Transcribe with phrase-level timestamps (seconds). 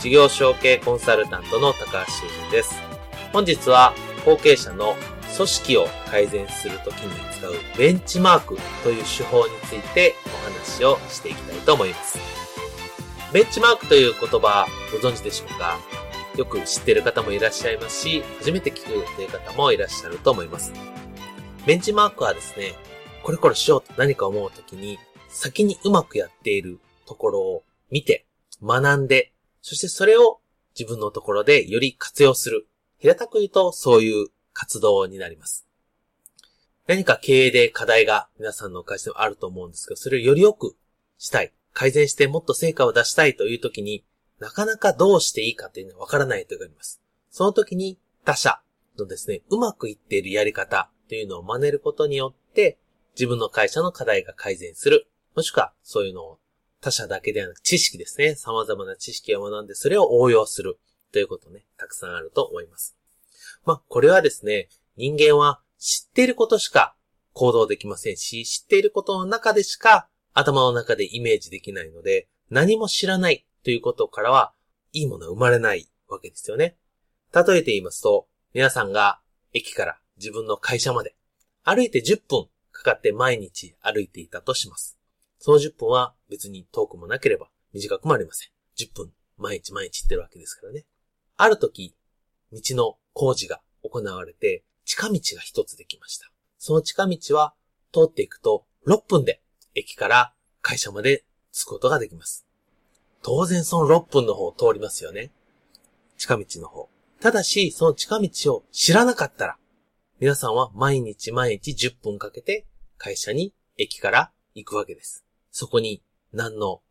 [0.00, 2.72] 事業承継コンサルタントの高橋修人です。
[3.32, 3.92] 本日は
[4.24, 4.94] 後継者の
[5.36, 12.18] 組織を改善するときに使うベンチマークという手法についてお話をしていきたいと思います。
[13.32, 15.76] ベンチマークという言葉ご存知でしょうか？
[16.36, 20.72] よく知っている方もいらっしゃいますし、初めて聞くという方もいらっしゃると思います。
[21.66, 22.74] ベンチマークはですね、
[23.24, 28.24] これこれしようと何か思うときに、先にうまくやっているところを見て、
[28.62, 29.32] 学んで、
[29.68, 30.40] そしてそれを
[30.78, 32.66] 自分のところでより活用する。
[32.96, 35.66] 平たく言うとそういう活動になります。
[36.86, 40.74] 何か経営で課題が皆さんの会社でもあると思うんですけど、それをより良く
[41.18, 41.52] したい。
[41.74, 44.06] 改善してもっと成果を出したいという時に、
[44.38, 47.02] なかなかどうしていいかというのはわからないというがあります。
[47.30, 48.62] その時に他者
[48.98, 52.78] のですね、うまくいっているやり方というのを真似ることによって、
[53.14, 55.08] 自分の会社の課題が改善する。
[55.36, 56.38] もしくは、そういうのを
[56.80, 58.34] 他者だけではなく知識ですね。
[58.34, 60.78] 様々な知識を学んでそれを応用する
[61.12, 62.96] ということね、たくさんあると思います。
[63.64, 66.94] まあ、これはですね、人間は知っていることしか
[67.32, 74.52] 行動できませんし、知っていることの中でしか頭の中でイメージできないので、何も知らないということからは、
[74.92, 76.76] いいものは生まれないわけですよね。
[77.34, 79.20] 例えて言いますと、皆さんが
[79.52, 81.14] 駅から自分の会社まで
[81.62, 84.97] 歩いて10分かかって毎日歩いていたとします。
[85.38, 88.48] その10分は別に遠くもなければ短くもありません。
[88.78, 90.84] 10分毎日毎日行ってるわけですからね。
[91.36, 91.94] ある時、
[92.52, 96.30] 道の工事が行われて近道が一つできました。
[96.58, 97.54] その近道は
[97.92, 99.40] 通っていくと6分で
[99.74, 102.46] 駅から会社まで着くことができます。
[103.22, 105.30] 当然その6分の方を通りますよね。
[106.16, 106.88] 近道の方。
[107.20, 109.56] ただし、その近道を知らなかったら、
[110.20, 112.66] 皆さんは毎日毎日10分かけて
[112.96, 115.24] 会社に駅から行くわけです。
[115.58, 116.82] そこに何の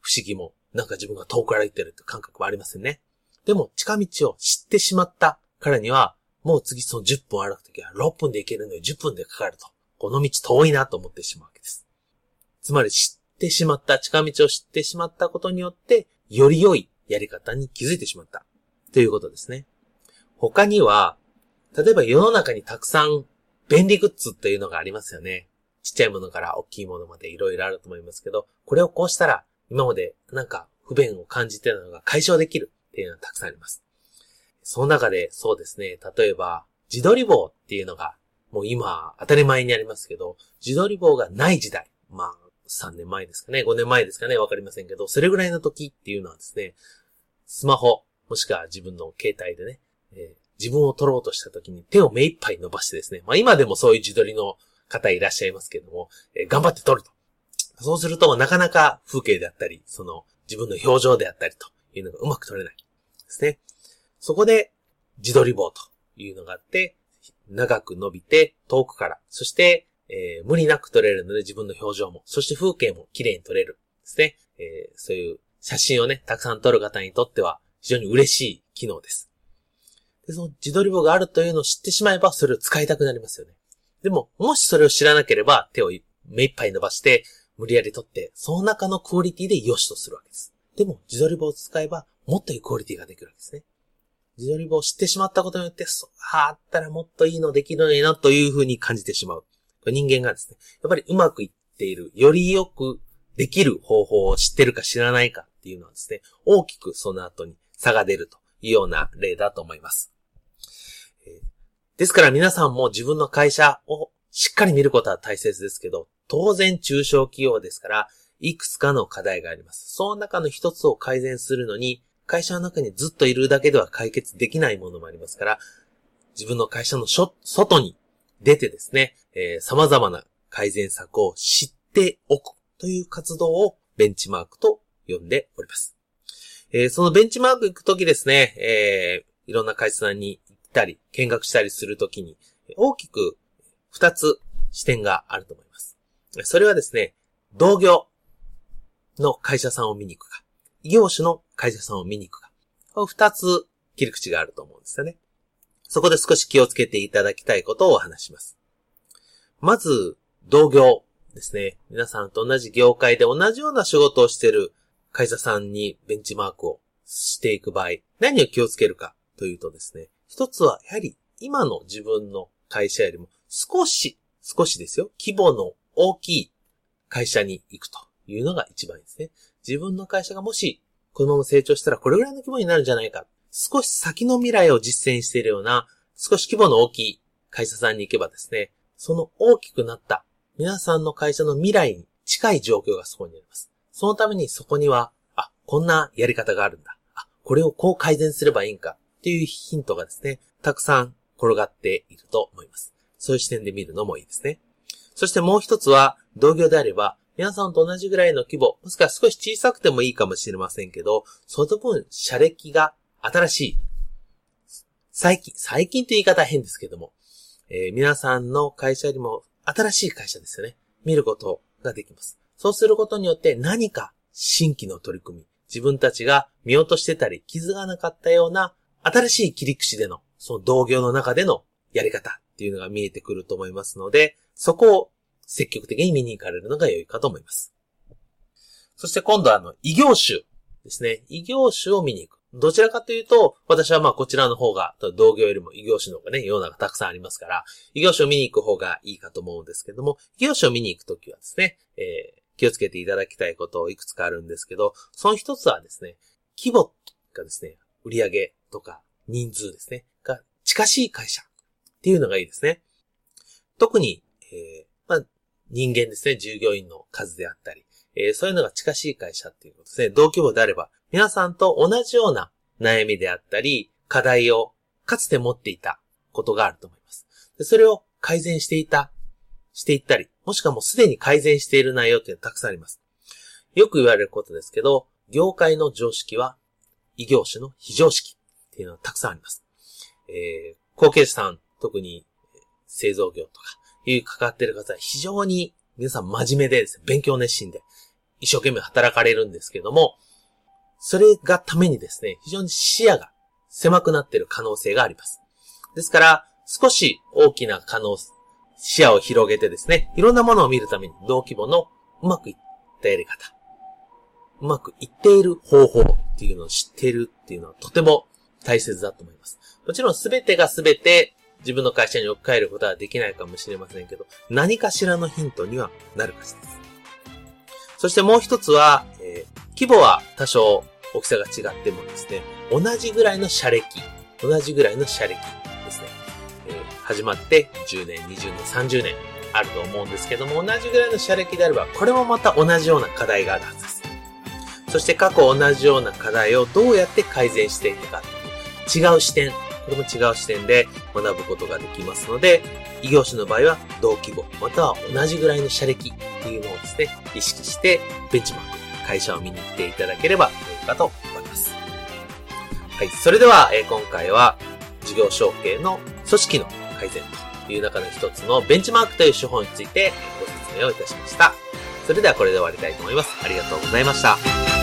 [0.00, 3.00] 不思議も、なんか自分が遠くから行ってるって感覚はありませんね。
[3.44, 9.68] でも、近道を知ってしまったからには、もう次その10分歩くときは6分で行けるのに10分でかかると。
[9.98, 11.86] この道遠いなと思ってしまうわけです。
[12.62, 18.44] つまり知ってしまった、近道を知ってしまったことによって、より良いやり方に気づいてしまった。
[18.92, 19.66] ということですね。
[20.36, 21.16] 他には、
[21.76, 23.24] 例えば世の中にたくさん
[23.68, 25.48] 便利グッズっていうのがありますよね。
[25.86, 33.84] ちっちゃいものから大きいものまでいろいろあると思いますけど、これをこうしたら今までなんか不便を感じてたのが解消できるっていうのはたくさんあります。
[34.64, 38.16] その中でそうですね、例えば自撮り棒っていうのが
[38.50, 42.34] もう今当たり前にありますけど、自撮り棒がない時代、まあ
[42.68, 46.74] 3年前ですかね、5年前ですかね、わかりませんけど、それぐらいの時っていうのはですね、
[47.46, 49.78] スマホ、もしくは自分の携帯でね、
[50.16, 54.56] えー、自分を撮ろうとした時に手を目いっぱい伸ばしてですね、まあ今でもそういう自撮りの
[54.88, 57.10] 方いらっしゃいますけども、えー、頑張って撮ると。
[57.78, 62.76] そうすると、なかなか風景であったり、その自分の表情であったりというのがうまく撮れない。
[62.76, 62.84] で
[63.28, 63.58] すね。
[64.20, 64.72] そこで、
[65.18, 65.80] 自撮り棒と
[66.16, 66.96] いうのがあって、
[67.48, 73.78] 長く伸びて遠くから、そして、えー、無理なく撮れるので自分の表情も、そして風景も綺麗に撮れる。
[74.02, 74.36] ですね。
[74.58, 79.30] えー、そういう写真をね、たくさん撮る方にとっては非常に嬉しい機能です。
[80.26, 83.54] で、その自撮り棒があるというのを知ってしまえば、それを使いたくなりますよね。
[84.02, 85.90] でも、もしそれを知らなければ、手を
[86.26, 87.24] 目いっぱい伸ばして、
[87.56, 90.54] 無理やり取って、その中のクオリティで良しとするわけです。
[90.76, 93.64] でも、自撮り棒を使えば、もっといいクオリティができるわけですね。
[94.36, 99.44] 自撮り棒を知ってしまったことによって、そう、あったらもっといいのできるのにな、というふうに感じてしまう。
[99.86, 103.00] 人間がですね、やっぱりうまくいっている、よりよく
[103.36, 110.12] できる方法を知ってるか知らないかっていうのはですね、大きくその後に差が出るというような例だと思います。
[111.96, 118.08] ですから皆さんも自分の会社をしっかり見ることは大切ですけど、当然中小企業ですから、
[118.38, 119.94] いくつかの課題があります。
[119.94, 125.58] その中の一つを改善するのに、会社の中にずっといるだけでは解決できないものもありますから、
[126.34, 127.96] 自分の会社の外に
[128.42, 135.96] 出てですね、えー、様々な改善策を知っておくという活動をベンチマークと呼んでおります。
[136.72, 140.40] えー、そのベンチマーク行くときですね、えー、いろんな会社さんに
[140.76, 142.36] ったり、見学したりするときに、
[142.76, 143.38] 大きく
[143.90, 144.38] 二つ
[144.72, 145.96] 視点があると思います。
[146.42, 147.14] それはですね、
[147.54, 148.08] 同業
[149.18, 150.44] の会社さんを見に行くか、
[150.82, 152.50] 異業種の会社さんを見に行くか、
[153.06, 155.16] 二つ切り口があると思うんですよね。
[155.88, 158.58] そこで少し気をつけていただきたいことをお話します。
[159.60, 160.18] まず、
[160.48, 161.78] 同業ですね。
[161.90, 164.74] 皆さんと同じ業界で同じような仕事をしている
[165.12, 167.88] 会社さんにベンチマークをしていく場合、
[168.20, 176.52] 何を気をつけるかというとですね、一つはやはり今の自分の会社よりも少し、少しですよ、規模の大きい
[177.08, 179.30] 会社に行くというのが一番いいですね。
[179.66, 180.82] 自分の会社がもし
[181.12, 183.26] このまま成長したらこれぐらいの規模になるんじゃないか。
[183.50, 187.20] 少し先の未来を実践しているような少し規模の大きい
[187.50, 190.24] 会社さんに行けばですね、その大きくなった
[190.58, 193.70] 皆さんの会社の未来に近い状況がそこにあります。
[193.92, 196.98] そのためにそこには、あ、こんなやり方があるんだ。
[197.14, 198.96] あ、これをこう改善すればいいんか
[199.26, 202.94] っていうヒントがですね、たくさん転がっていると思います。
[203.18, 204.60] そういう視点で見るのもいいですね。
[205.16, 213.78] そしてもう一つは、同業であれば、皆さんと同じぐらいの規模、もしくは少し小さくてもいいかもしれませんけど、その分、社歴が新しい。
[215.10, 217.12] 最近、最近という言い方変ですけども、
[217.68, 220.76] えー、皆さんの会社よりも新しい会社ですよね。
[221.04, 222.38] 見ることができます。
[222.56, 228.76] そうすることによって何か新規の取り組み、自分たちが見落としてたり気づかなかったような
[229.06, 235.10] 新しい切り口での、その同業の中でのやり方っていうのが見えてくると思いますので、そこを
[235.46, 237.72] 積極的に見に行かれるのが良いかと思います。
[238.96, 240.40] そして今度はあの、異業種
[240.84, 241.22] ですね。
[241.28, 242.40] 異業種を見に行く。
[242.54, 247.64] どちらかというと、私はまあこちらの方が、同業よりも異業種の方がね、世の中たくさんありますから、
[247.94, 256.16] 異業種を見に行く方がいいかと思うんですけども、異業種を見に行くときはですね、えー、気をつけていただきたいことをいくつかあるんですけど、その一つはですね、
[256.58, 256.92] 規模
[257.34, 257.76] がですね、
[258.06, 261.44] 売上とか人数ですね、が近しい会社っ
[262.02, 262.80] ていうのがいいですね。
[263.78, 264.22] 特に、
[264.52, 265.26] えー、まあ、
[265.70, 270.10] 人間ですね、従業員の数であったり、えー、そういうのが近しい会社っていうことですね。
[270.10, 274.72] 同規模であれば、皆さんと同じような悩みであったり、課題を
[275.04, 276.00] かつて持っていた
[276.30, 277.26] ことがあると思います。
[277.58, 279.10] でそれを改善していた、
[279.72, 283.00] していったり、もしくはもうすでに改善している内容っていうのはたくさんあります。
[283.74, 286.56] よく言われることですけど、業界の常識は
[287.16, 288.36] 異業種の非常識
[288.72, 289.64] っていうのはたくさんあります。
[290.28, 292.26] えー、後継者さん、特に
[292.86, 293.66] 製造業とか
[294.04, 297.80] いう関わってる方は非常に皆さん真面目でですね、勉強熱心で
[298.40, 300.16] 一生懸命働かれるんですけども、
[300.98, 303.30] それがためにですね、非常に視野が
[303.68, 305.40] 狭くなっている可能性があります。
[305.94, 308.16] ですから、少し大きな可能、
[308.78, 311.88] 視野を広げてですね、いろんなものを見るために同規模の
[312.22, 312.56] うまくいっ
[313.00, 313.54] たやり方、
[314.60, 318.26] うまくいっている方法っていうのを知ってるっていうのはとても
[318.62, 319.58] 大切だと思います。
[319.86, 326.78] もちろん全てが全て自分の会社に置き換えることはできないかもしれませんけど、何かしらのヒントにはなるかしです。
[327.96, 330.84] そしてもう一つは、えー、規模は多少
[331.14, 333.84] 大きさが違ってもですね、同じぐらいの社歴、
[334.42, 336.06] 同じぐらいの社歴ですね、
[336.68, 339.14] えー、始まって10年、20年、30年
[339.54, 343.95] あると思うんですけども、同じぐらいの社歴であれば、これもまた同じような課題があるはずです。
[344.88, 348.22] そして過去同じような課題をどうやって改善していくか
[348.94, 349.56] 違う視点、こ
[349.90, 352.62] れも違う視点で学ぶことができますので、
[353.02, 358.00] 異業種の場合は同規模、または同じぐらいの社歴っていうのをですね、意識して
[358.32, 361.72] ベンチマーク、会社を見に行っていただければ良いかと思います。
[362.90, 363.08] はい。
[363.08, 364.56] それでは、え、今回は
[365.04, 366.66] 事業承継の組織の
[366.98, 367.22] 改善
[367.66, 371.52] という中の一つのベンチマークという手法についてご説明をいたしました。
[372.06, 373.30] それではこれで終わりたいと思います。
[373.44, 374.75] ありがとうございました。